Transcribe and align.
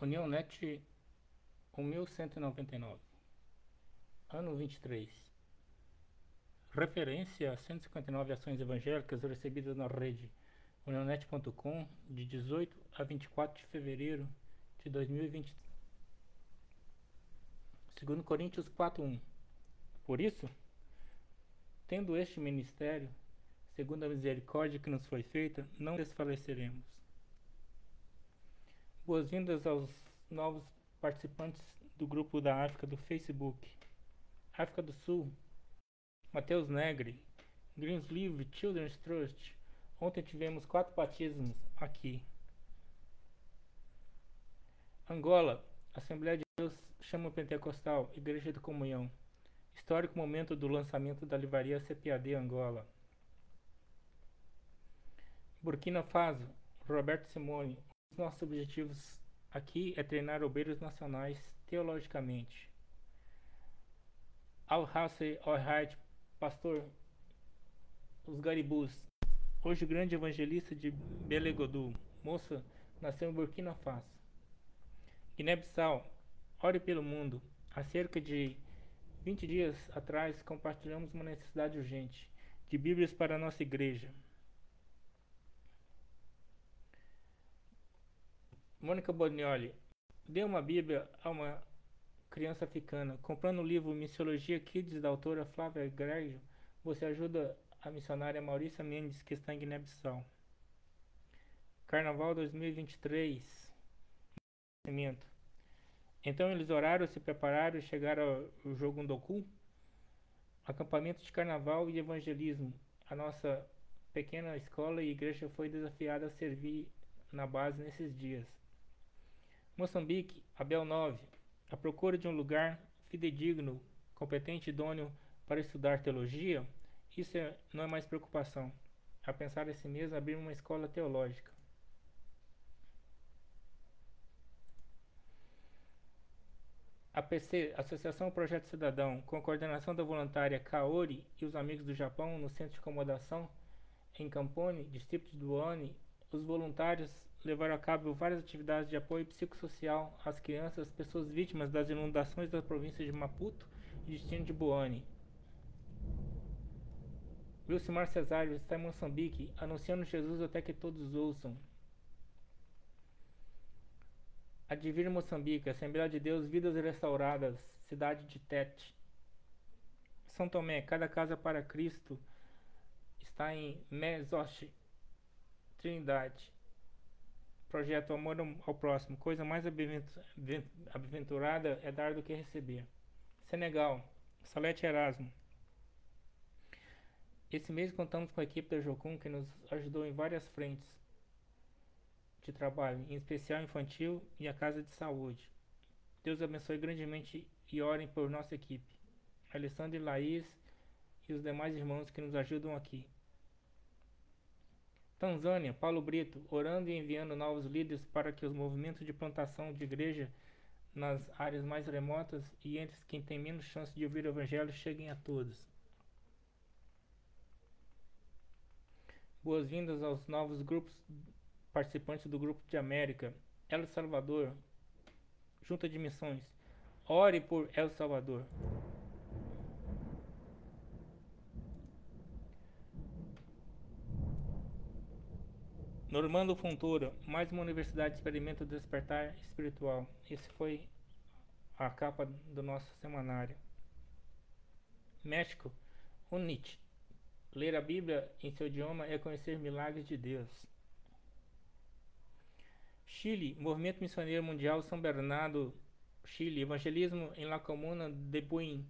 União 0.00 0.26
Net 0.26 0.82
1199. 1.76 2.98
Ano 4.30 4.56
23. 4.56 5.10
Referência 6.70 7.52
a 7.52 7.56
159 7.58 8.32
ações 8.32 8.58
evangélicas 8.58 9.22
recebidas 9.22 9.76
na 9.76 9.86
rede 9.86 10.32
unionet.com 10.86 11.86
de 12.08 12.24
18 12.24 12.74
a 12.94 13.04
24 13.04 13.60
de 13.60 13.66
fevereiro 13.66 14.26
de 14.82 14.88
2020. 14.88 15.54
Segundo 17.94 18.24
Coríntios 18.24 18.70
4:1. 18.70 19.20
Por 20.06 20.18
isso, 20.18 20.48
tendo 21.86 22.16
este 22.16 22.40
ministério, 22.40 23.14
segundo 23.76 24.04
a 24.04 24.08
misericórdia 24.08 24.80
que 24.80 24.88
nos 24.88 25.04
foi 25.04 25.22
feita, 25.22 25.68
não 25.78 25.96
desfaleceremos. 25.96 26.99
Boas-vindas 29.06 29.66
aos 29.66 29.90
novos 30.30 30.62
participantes 31.00 31.60
do 31.96 32.06
grupo 32.06 32.40
da 32.40 32.64
África 32.64 32.86
do 32.86 32.96
Facebook. 32.96 33.66
África 34.52 34.82
do 34.82 34.92
Sul, 34.92 35.32
Mateus 36.32 36.68
Negri, 36.68 37.18
Greensleeve 37.76 38.46
Children's 38.52 38.96
Trust. 38.98 39.56
Ontem 39.98 40.22
tivemos 40.22 40.66
quatro 40.66 40.94
batismos 40.94 41.56
aqui. 41.76 42.22
Angola, 45.08 45.64
Assembleia 45.94 46.36
de 46.36 46.44
Deus 46.58 46.74
Chama 47.00 47.30
Pentecostal, 47.30 48.12
Igreja 48.14 48.52
de 48.52 48.60
Comunhão. 48.60 49.10
Histórico 49.74 50.16
momento 50.16 50.54
do 50.54 50.68
lançamento 50.68 51.24
da 51.24 51.38
livraria 51.38 51.80
CPAD 51.80 52.34
Angola. 52.34 52.86
Burkina 55.60 56.02
Faso, 56.02 56.46
Roberto 56.86 57.24
Simone. 57.24 57.78
Os 58.10 58.18
nossos 58.18 58.42
objetivos 58.42 59.20
aqui 59.52 59.94
é 59.96 60.02
treinar 60.02 60.42
obreiros 60.42 60.80
nacionais 60.80 61.38
teologicamente. 61.68 62.68
Al-Hassi 64.66 65.38
Al-Hayat, 65.44 65.96
pastor 66.38 66.84
Os 68.26 68.40
Garibus. 68.40 68.92
Hoje 69.62 69.86
grande 69.86 70.16
evangelista 70.16 70.74
de 70.74 70.90
Belegodu. 70.90 71.94
Moça, 72.24 72.64
nasceu 73.00 73.30
em 73.30 73.32
Burkina 73.32 73.74
Faso. 73.74 74.12
Guiné-Bissau, 75.36 76.04
ore 76.60 76.80
pelo 76.80 77.02
mundo. 77.02 77.40
Há 77.72 77.84
cerca 77.84 78.20
de 78.20 78.56
20 79.22 79.46
dias 79.46 79.76
atrás 79.96 80.42
compartilhamos 80.42 81.14
uma 81.14 81.24
necessidade 81.24 81.78
urgente 81.78 82.28
de 82.68 82.76
Bíblias 82.76 83.14
para 83.14 83.36
a 83.36 83.38
nossa 83.38 83.62
igreja. 83.62 84.12
Mônica 88.82 89.12
Bonioli, 89.12 89.74
dê 90.26 90.42
uma 90.42 90.62
Bíblia 90.62 91.06
a 91.22 91.28
uma 91.28 91.62
criança 92.30 92.64
africana. 92.64 93.18
Comprando 93.20 93.58
o 93.58 93.66
livro 93.66 93.92
Missiologia 93.92 94.58
Kids 94.58 95.02
da 95.02 95.08
autora 95.10 95.44
Flávia 95.44 95.86
Greggio, 95.86 96.40
você 96.82 97.04
ajuda 97.04 97.54
a 97.82 97.90
missionária 97.90 98.40
Maurícia 98.40 98.82
Mendes, 98.82 99.20
que 99.20 99.34
está 99.34 99.54
em 99.54 99.58
Guiné-Bissau. 99.58 100.24
Carnaval 101.86 102.34
2023. 102.34 103.70
Então 106.24 106.50
eles 106.50 106.70
oraram, 106.70 107.06
se 107.06 107.20
prepararam 107.20 107.78
e 107.78 107.82
chegaram 107.82 108.50
ao 108.64 108.74
jogo 108.76 109.02
Ndoku. 109.02 109.46
Acampamento 110.64 111.22
de 111.22 111.30
carnaval 111.30 111.90
e 111.90 111.98
evangelismo. 111.98 112.72
A 113.10 113.14
nossa 113.14 113.62
pequena 114.14 114.56
escola 114.56 115.02
e 115.02 115.10
igreja 115.10 115.50
foi 115.50 115.68
desafiada 115.68 116.26
a 116.26 116.30
servir 116.30 116.88
na 117.30 117.46
base 117.46 117.82
nesses 117.82 118.16
dias. 118.16 118.59
Moçambique, 119.80 120.44
Abel 120.58 120.84
9. 120.84 121.18
A 121.70 121.76
procura 121.76 122.18
de 122.18 122.28
um 122.28 122.36
lugar 122.36 122.78
fidedigno, 123.08 123.80
competente 124.14 124.68
e 124.68 124.72
idôneo 124.74 125.10
para 125.46 125.58
estudar 125.58 126.02
teologia, 126.02 126.68
isso 127.16 127.38
é, 127.38 127.56
não 127.72 127.84
é 127.84 127.86
mais 127.86 128.04
preocupação. 128.04 128.70
A 129.26 129.32
pensar 129.32 129.66
em 129.68 129.72
si 129.72 129.88
mesmo, 129.88 130.14
abrir 130.14 130.36
uma 130.36 130.52
escola 130.52 130.86
teológica. 130.86 131.50
APC, 137.14 137.72
Associação 137.74 138.30
Projeto 138.30 138.64
Cidadão, 138.64 139.22
com 139.22 139.36
a 139.36 139.40
coordenação 139.40 139.94
da 139.94 140.02
voluntária 140.02 140.60
Kaori 140.60 141.24
e 141.40 141.46
os 141.46 141.56
amigos 141.56 141.86
do 141.86 141.94
Japão 141.94 142.38
no 142.38 142.50
Centro 142.50 142.74
de 142.74 142.78
Acomodação 142.80 143.50
em 144.18 144.28
Campone, 144.28 144.84
distrito 144.84 145.30
de 145.30 145.38
Duane, 145.38 145.96
os 146.30 146.44
voluntários 146.44 147.29
levaram 147.44 147.74
a 147.74 147.78
cabo 147.78 148.12
várias 148.14 148.40
atividades 148.40 148.88
de 148.88 148.96
apoio 148.96 149.24
psicossocial 149.26 150.18
às 150.24 150.38
crianças, 150.38 150.90
pessoas 150.90 151.30
vítimas 151.30 151.70
das 151.70 151.88
inundações 151.88 152.50
da 152.50 152.60
província 152.60 153.04
de 153.04 153.12
Maputo 153.12 153.66
e 154.06 154.12
destino 154.12 154.44
de 154.44 154.52
Boane. 154.52 155.04
Wilson 157.68 158.04
Cesário 158.06 158.56
está 158.56 158.76
em 158.76 158.82
Moçambique, 158.82 159.52
anunciando 159.56 160.04
Jesus 160.04 160.42
até 160.42 160.60
que 160.60 160.72
todos 160.72 161.14
ouçam. 161.14 161.56
Advir 164.68 165.08
Moçambique, 165.10 165.70
Assembleia 165.70 166.08
de 166.08 166.20
Deus, 166.20 166.46
Vidas 166.46 166.74
Restauradas, 166.74 167.58
cidade 167.82 168.26
de 168.26 168.38
Tete. 168.38 168.94
São 170.26 170.48
Tomé, 170.48 170.82
Cada 170.82 171.08
Casa 171.08 171.36
para 171.36 171.62
Cristo, 171.62 172.18
está 173.20 173.54
em 173.54 173.84
Mesoche, 173.90 174.70
Trindade. 175.78 176.52
Projeto 177.70 178.12
Amor 178.12 178.36
ao 178.66 178.74
Próximo. 178.74 179.16
Coisa 179.16 179.44
mais 179.44 179.64
aventurada 180.92 181.78
é 181.84 181.92
dar 181.92 182.14
do 182.14 182.22
que 182.22 182.34
receber. 182.34 182.84
Senegal. 183.44 184.04
Salete 184.42 184.84
Erasmo. 184.84 185.32
Esse 187.52 187.72
mês 187.72 187.92
contamos 187.92 188.32
com 188.32 188.40
a 188.40 188.44
equipe 188.44 188.68
da 188.68 188.80
Jocum 188.80 189.16
que 189.16 189.28
nos 189.28 189.46
ajudou 189.70 190.04
em 190.04 190.12
várias 190.12 190.48
frentes 190.48 190.88
de 192.42 192.52
trabalho, 192.52 193.06
em 193.08 193.14
especial 193.14 193.62
infantil 193.62 194.20
e 194.38 194.48
a 194.48 194.54
casa 194.54 194.82
de 194.82 194.90
saúde. 194.90 195.48
Deus 196.24 196.42
abençoe 196.42 196.76
grandemente 196.76 197.46
e 197.72 197.80
orem 197.80 198.08
por 198.08 198.28
nossa 198.28 198.54
equipe. 198.54 198.96
Alessandro 199.54 199.96
e 199.96 200.00
Laís 200.00 200.52
e 201.28 201.32
os 201.32 201.42
demais 201.44 201.76
irmãos 201.76 202.10
que 202.10 202.20
nos 202.20 202.34
ajudam 202.34 202.74
aqui. 202.74 203.06
Tanzânia, 205.20 205.74
Paulo 205.74 206.00
Brito, 206.00 206.42
orando 206.50 206.88
e 206.88 206.96
enviando 206.96 207.36
novos 207.36 207.66
líderes 207.66 208.02
para 208.06 208.32
que 208.32 208.46
os 208.46 208.54
movimentos 208.54 209.04
de 209.04 209.12
plantação 209.12 209.70
de 209.70 209.84
igreja 209.84 210.32
nas 210.94 211.30
áreas 211.38 211.62
mais 211.62 211.86
remotas 211.86 212.50
e 212.64 212.78
entre 212.78 212.98
quem 213.06 213.20
tem 213.20 213.38
menos 213.38 213.66
chance 213.66 213.92
de 213.92 214.02
ouvir 214.02 214.24
o 214.24 214.30
evangelho 214.30 214.72
cheguem 214.72 215.10
a 215.10 215.16
todos. 215.16 215.68
Boas-vindas 219.44 220.02
aos 220.02 220.26
novos 220.26 220.62
grupos 220.62 220.98
participantes 221.70 222.26
do 222.26 222.38
grupo 222.38 222.66
de 222.70 222.78
América, 222.78 223.34
El 223.68 223.86
Salvador, 223.88 224.56
Junta 225.62 225.86
de 225.86 225.98
Missões. 225.98 226.42
Ore 227.06 227.42
por 227.42 227.68
El 227.74 227.90
Salvador. 227.90 228.46
Normando 236.10 236.56
Fontoura, 236.56 237.14
mais 237.24 237.52
uma 237.52 237.62
universidade 237.62 238.16
experimenta 238.16 238.64
o 238.64 238.66
despertar 238.66 239.32
espiritual. 239.44 240.10
Esse 240.28 240.48
foi 240.54 240.80
a 241.78 241.88
capa 241.88 242.26
do 242.26 242.64
nosso 242.64 242.92
semanário. 242.96 243.54
México, 245.22 245.70
UNIT. 246.28 246.80
Ler 247.54 247.76
a 247.76 247.80
Bíblia 247.80 248.28
em 248.42 248.50
seu 248.50 248.66
idioma 248.66 249.06
é 249.06 249.18
conhecer 249.18 249.56
milagres 249.56 250.04
de 250.08 250.16
Deus. 250.16 250.66
Chile, 253.06 253.54
Movimento 253.60 254.00
Missioneiro 254.00 254.42
Mundial 254.42 254.82
São 254.82 255.00
Bernardo, 255.00 255.72
Chile, 256.24 256.62
Evangelismo 256.62 257.32
em 257.36 257.44
La 257.44 257.60
Comuna 257.60 258.10
de 258.10 258.40
Buin. 258.40 258.84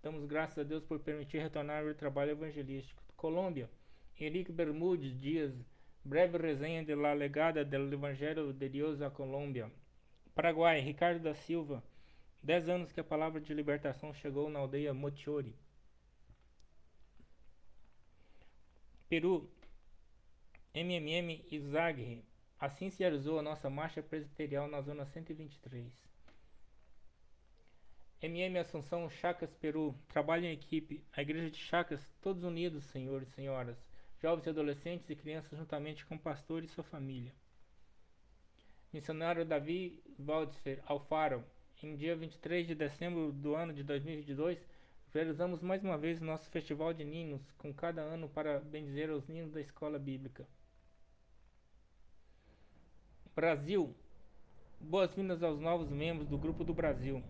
Damos 0.00 0.24
graças 0.26 0.58
a 0.58 0.62
Deus 0.62 0.84
por 0.84 1.00
permitir 1.00 1.38
retornar 1.38 1.84
ao 1.84 1.94
trabalho 1.94 2.30
evangelístico. 2.30 3.02
Colômbia, 3.16 3.68
Henrique 4.16 4.52
Bermúdez 4.52 5.20
Dias, 5.20 5.52
Breve 6.04 6.36
resenha 6.36 6.84
de 6.84 6.96
la 6.96 7.14
legada 7.14 7.64
del 7.64 7.92
Evangelho 7.92 8.52
de 8.52 8.68
Deus 8.68 9.00
à 9.00 9.08
Colômbia. 9.08 9.70
Paraguai, 10.34 10.80
Ricardo 10.80 11.22
da 11.22 11.32
Silva. 11.32 11.82
Dez 12.42 12.68
anos 12.68 12.90
que 12.90 12.98
a 12.98 13.04
palavra 13.04 13.40
de 13.40 13.54
libertação 13.54 14.12
chegou 14.12 14.50
na 14.50 14.58
aldeia 14.58 14.92
Mochiori. 14.92 15.54
Peru, 19.08 19.48
MMM 20.74 21.44
e 21.48 21.60
Zagre. 21.60 22.24
Assim 22.58 22.90
se 22.90 22.98
realizou 22.98 23.38
a 23.38 23.42
nossa 23.42 23.70
marcha 23.70 24.02
presbiterial 24.02 24.66
na 24.66 24.80
zona 24.80 25.06
123. 25.06 25.92
MM 28.22 28.58
Assunção 28.58 29.08
Chacas 29.08 29.54
Peru. 29.54 29.94
Trabalho 30.08 30.46
em 30.46 30.52
equipe. 30.52 31.04
A 31.12 31.22
igreja 31.22 31.48
de 31.48 31.58
Chacas, 31.58 32.12
todos 32.20 32.42
unidos, 32.42 32.82
senhores 32.84 33.28
e 33.28 33.32
senhoras 33.32 33.91
jovens 34.22 34.46
e 34.46 34.50
adolescentes 34.50 35.10
e 35.10 35.16
crianças 35.16 35.58
juntamente 35.58 36.06
com 36.06 36.14
o 36.14 36.18
pastor 36.18 36.62
e 36.62 36.68
sua 36.68 36.84
família. 36.84 37.34
Missionário 38.92 39.44
Davi 39.44 40.00
Waldser 40.16 40.80
Alfaro, 40.86 41.44
em 41.82 41.96
dia 41.96 42.14
23 42.14 42.68
de 42.68 42.74
dezembro 42.76 43.32
do 43.32 43.56
ano 43.56 43.72
de 43.72 43.82
2022, 43.82 44.64
realizamos 45.12 45.60
mais 45.60 45.82
uma 45.82 45.98
vez 45.98 46.22
o 46.22 46.24
nosso 46.24 46.48
festival 46.50 46.94
de 46.94 47.04
ninos, 47.04 47.42
com 47.58 47.74
cada 47.74 48.00
ano 48.00 48.28
para 48.28 48.60
bendizer 48.60 49.10
os 49.10 49.26
ninos 49.26 49.50
da 49.50 49.60
escola 49.60 49.98
bíblica. 49.98 50.46
Brasil. 53.34 53.92
Boas-vindas 54.78 55.42
aos 55.42 55.58
novos 55.58 55.90
membros 55.90 56.28
do 56.28 56.38
Grupo 56.38 56.62
do 56.62 56.74
Brasil. 56.74 57.24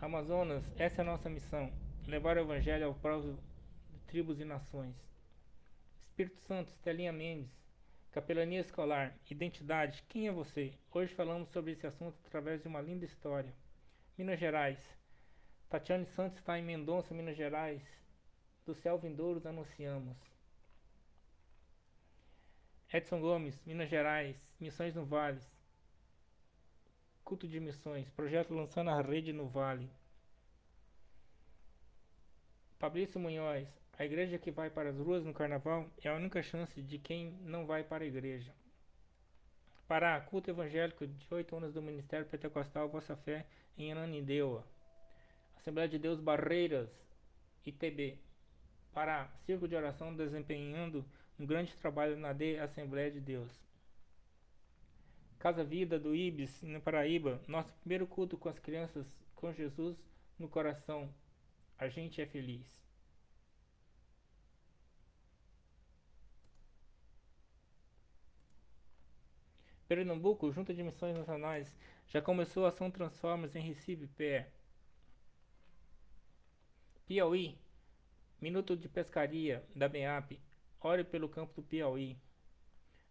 Amazonas, 0.00 0.72
essa 0.78 1.00
é 1.00 1.02
a 1.02 1.06
nossa 1.06 1.28
missão: 1.28 1.72
levar 2.06 2.36
o 2.36 2.40
Evangelho 2.40 2.86
ao 2.86 2.94
próximo 2.94 3.49
tribos 4.10 4.40
e 4.40 4.44
nações. 4.44 4.96
Espírito 6.00 6.40
Santo, 6.40 6.68
Estelinha 6.72 7.12
Mendes, 7.12 7.48
Capelania 8.10 8.58
Escolar, 8.58 9.16
Identidade, 9.30 10.02
quem 10.08 10.26
é 10.26 10.32
você? 10.32 10.74
Hoje 10.90 11.14
falamos 11.14 11.48
sobre 11.50 11.70
esse 11.70 11.86
assunto 11.86 12.18
através 12.26 12.60
de 12.60 12.66
uma 12.66 12.80
linda 12.80 13.04
história. 13.04 13.54
Minas 14.18 14.40
Gerais, 14.40 14.80
Tatiane 15.68 16.06
Santos 16.06 16.38
está 16.38 16.58
em 16.58 16.62
Mendonça, 16.64 17.14
Minas 17.14 17.36
Gerais. 17.36 17.84
Do 18.66 18.74
céu 18.74 18.98
vindouros 18.98 19.46
anunciamos. 19.46 20.16
Edson 22.92 23.20
Gomes, 23.20 23.64
Minas 23.64 23.88
Gerais, 23.88 24.56
Missões 24.58 24.96
no 24.96 25.04
Vale. 25.04 25.40
Culto 27.22 27.46
de 27.46 27.60
Missões, 27.60 28.10
projeto 28.10 28.52
lançando 28.52 28.90
a 28.90 29.00
rede 29.00 29.32
no 29.32 29.48
Vale. 29.48 29.88
Fabrício 32.76 33.20
Munhoz, 33.20 33.79
a 34.00 34.04
igreja 34.06 34.38
que 34.38 34.50
vai 34.50 34.70
para 34.70 34.88
as 34.88 34.96
ruas 34.96 35.26
no 35.26 35.34
carnaval 35.34 35.86
é 36.02 36.08
a 36.08 36.14
única 36.14 36.42
chance 36.42 36.80
de 36.80 36.98
quem 36.98 37.32
não 37.42 37.66
vai 37.66 37.84
para 37.84 38.02
a 38.02 38.06
igreja. 38.06 38.50
Pará, 39.86 40.18
culto 40.22 40.48
evangélico 40.48 41.06
de 41.06 41.34
oito 41.34 41.54
anos 41.54 41.74
do 41.74 41.82
Ministério 41.82 42.24
Pentecostal 42.24 42.88
Vossa 42.88 43.14
Fé 43.14 43.44
em 43.76 43.92
Ananindeua. 43.92 44.64
Assembleia 45.54 45.86
de 45.86 45.98
Deus 45.98 46.18
Barreiras, 46.18 46.88
ITB. 47.66 48.18
Pará, 48.90 49.30
Círculo 49.44 49.68
de 49.68 49.76
Oração 49.76 50.16
desempenhando 50.16 51.04
um 51.38 51.44
grande 51.44 51.76
trabalho 51.76 52.16
na 52.16 52.32
D 52.32 52.58
Assembleia 52.58 53.10
de 53.10 53.20
Deus. 53.20 53.52
Casa 55.38 55.62
Vida 55.62 55.98
do 55.98 56.16
Ibis, 56.16 56.62
no 56.62 56.80
Paraíba, 56.80 57.38
nosso 57.46 57.74
primeiro 57.74 58.06
culto 58.06 58.38
com 58.38 58.48
as 58.48 58.58
crianças 58.58 59.06
com 59.34 59.52
Jesus 59.52 60.02
no 60.38 60.48
coração. 60.48 61.14
A 61.78 61.86
gente 61.86 62.22
é 62.22 62.24
feliz. 62.24 62.89
Pernambuco, 69.90 70.52
Junta 70.52 70.72
de 70.72 70.84
Missões 70.84 71.16
Nacionais, 71.16 71.76
já 72.06 72.22
começou 72.22 72.64
a 72.64 72.68
ação 72.68 72.92
Transformers 72.92 73.56
em 73.56 73.60
Recife, 73.60 74.06
PE. 74.06 74.46
Piauí, 77.08 77.58
Minuto 78.40 78.76
de 78.76 78.88
Pescaria, 78.88 79.64
da 79.74 79.88
BEAP, 79.88 80.40
Ore 80.80 81.02
pelo 81.02 81.28
campo 81.28 81.60
do 81.60 81.66
Piauí. 81.66 82.16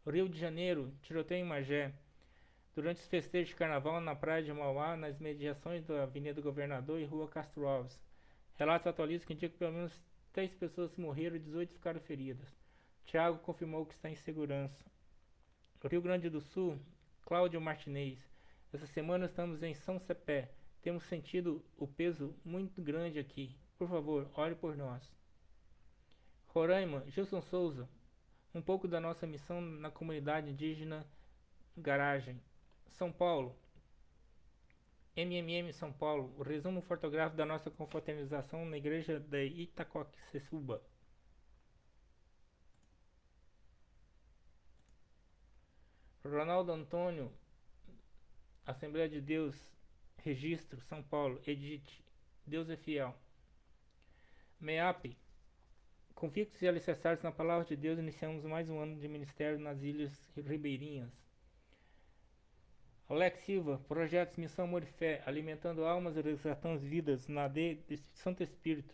Rio 0.08 0.30
de 0.30 0.40
Janeiro, 0.40 0.94
tiroteio 1.02 1.44
em 1.44 1.46
Magé. 1.46 1.92
Durante 2.74 3.02
os 3.02 3.08
festejos 3.10 3.50
de 3.50 3.56
carnaval 3.56 4.00
na 4.00 4.16
praia 4.16 4.42
de 4.42 4.54
Mauá, 4.54 4.96
nas 4.96 5.20
mediações 5.20 5.84
da 5.84 6.04
Avenida 6.04 6.40
Governador 6.40 7.02
e 7.02 7.04
Rua 7.04 7.28
Castro 7.28 7.68
Alves. 7.68 8.00
Relatos 8.56 8.88
atualizam 8.88 9.28
que 9.28 9.34
indicam 9.34 9.52
que 9.52 9.60
pelo 9.60 9.74
menos 9.74 10.06
3 10.32 10.54
pessoas 10.54 10.96
morreram 10.96 11.36
e 11.36 11.40
18 11.40 11.74
ficaram 11.74 12.00
feridas. 12.00 12.58
Tiago 13.04 13.40
confirmou 13.40 13.86
que 13.86 13.96
está 13.96 14.10
em 14.10 14.16
segurança. 14.16 14.89
Rio 15.88 16.02
Grande 16.02 16.30
do 16.30 16.42
Sul, 16.42 16.78
Cláudio 17.22 17.62
Martinez. 17.62 18.20
Essa 18.74 18.86
semana 18.86 19.26
estamos 19.26 19.64
em 19.64 19.74
São 19.74 19.98
Cepé. 19.98 20.52
Temos 20.82 21.04
sentido 21.04 21.64
o 21.78 21.88
peso 21.88 22.36
muito 22.44 22.82
grande 22.82 23.18
aqui. 23.18 23.58
Por 23.78 23.88
favor, 23.88 24.30
ore 24.36 24.56
por 24.56 24.76
nós. 24.76 25.02
Roraima, 26.48 27.06
Gilson 27.08 27.42
Souza. 27.42 27.90
Um 28.54 28.62
pouco 28.62 28.88
da 28.90 29.00
nossa 29.00 29.26
missão 29.26 29.62
na 29.62 29.90
comunidade 29.90 30.50
indígena 30.50 31.08
Garagem. 31.78 32.42
São 32.86 33.12
Paulo. 33.12 33.56
MMM 35.16 35.72
São 35.72 35.94
Paulo. 35.94 36.36
O 36.38 36.44
resumo 36.44 36.82
fotográfico 36.82 37.38
da 37.38 37.46
nossa 37.46 37.72
confraternização 37.72 38.66
na 38.66 38.78
igreja 38.78 39.18
de 39.18 39.46
Itacoaxeçuba. 39.46 40.84
Ronaldo 46.24 46.72
Antônio. 46.72 47.32
Assembleia 48.66 49.10
de 49.10 49.22
Deus. 49.22 49.56
Registro. 50.18 50.82
São 50.82 51.02
Paulo. 51.02 51.42
Edite. 51.46 52.04
Deus 52.46 52.70
é 52.70 52.76
fiel. 52.76 53.16
MEAP. 54.60 55.18
Convictos 56.14 56.62
e 56.62 56.68
alicerçados 56.68 57.24
na 57.24 57.32
palavra 57.32 57.64
de 57.64 57.78
Deus, 57.78 57.98
iniciamos 57.98 58.44
mais 58.44 58.70
um 58.70 58.78
ano 58.78 59.00
de 59.00 59.08
ministério 59.08 59.58
nas 59.58 59.82
Ilhas 59.82 60.12
Ribeirinhas. 60.36 61.10
Alex 63.08 63.40
Silva, 63.40 63.80
Projetos 63.88 64.36
Missão 64.36 64.66
Amor 64.66 64.84
e 64.84 64.86
Fé, 64.86 65.24
alimentando 65.26 65.86
almas 65.86 66.18
e 66.18 66.22
resgatando 66.22 66.80
vidas 66.80 67.30
na 67.30 67.48
D 67.48 67.76
de 67.88 67.96
Santo 67.98 68.44
Espírito. 68.44 68.94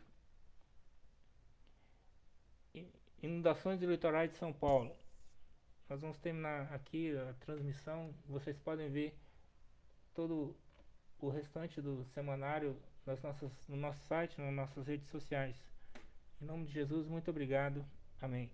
Inundações 3.24 3.80
do 3.80 3.90
litorais 3.90 4.30
de 4.30 4.38
São 4.38 4.54
Paulo. 4.54 4.96
Nós 5.90 6.02
vamos 6.02 6.18
terminar 6.18 6.74
aqui 6.74 7.16
a 7.16 7.34
transmissão. 7.46 8.14
Vocês 8.28 8.58
podem 8.58 8.90
ver 8.90 9.16
todo 10.14 10.56
o 11.20 11.30
restante 11.30 11.82
do 11.82 12.04
semanário 12.06 12.76
nas 13.06 13.22
nossas, 13.22 13.52
no 13.68 13.76
nosso 13.76 14.04
site, 14.08 14.40
nas 14.42 14.54
nossas 14.54 14.88
redes 14.88 15.08
sociais. 15.08 15.56
Em 16.42 16.46
nome 16.46 16.66
de 16.66 16.74
Jesus, 16.74 17.08
muito 17.08 17.30
obrigado. 17.30 17.86
Amém. 18.22 18.50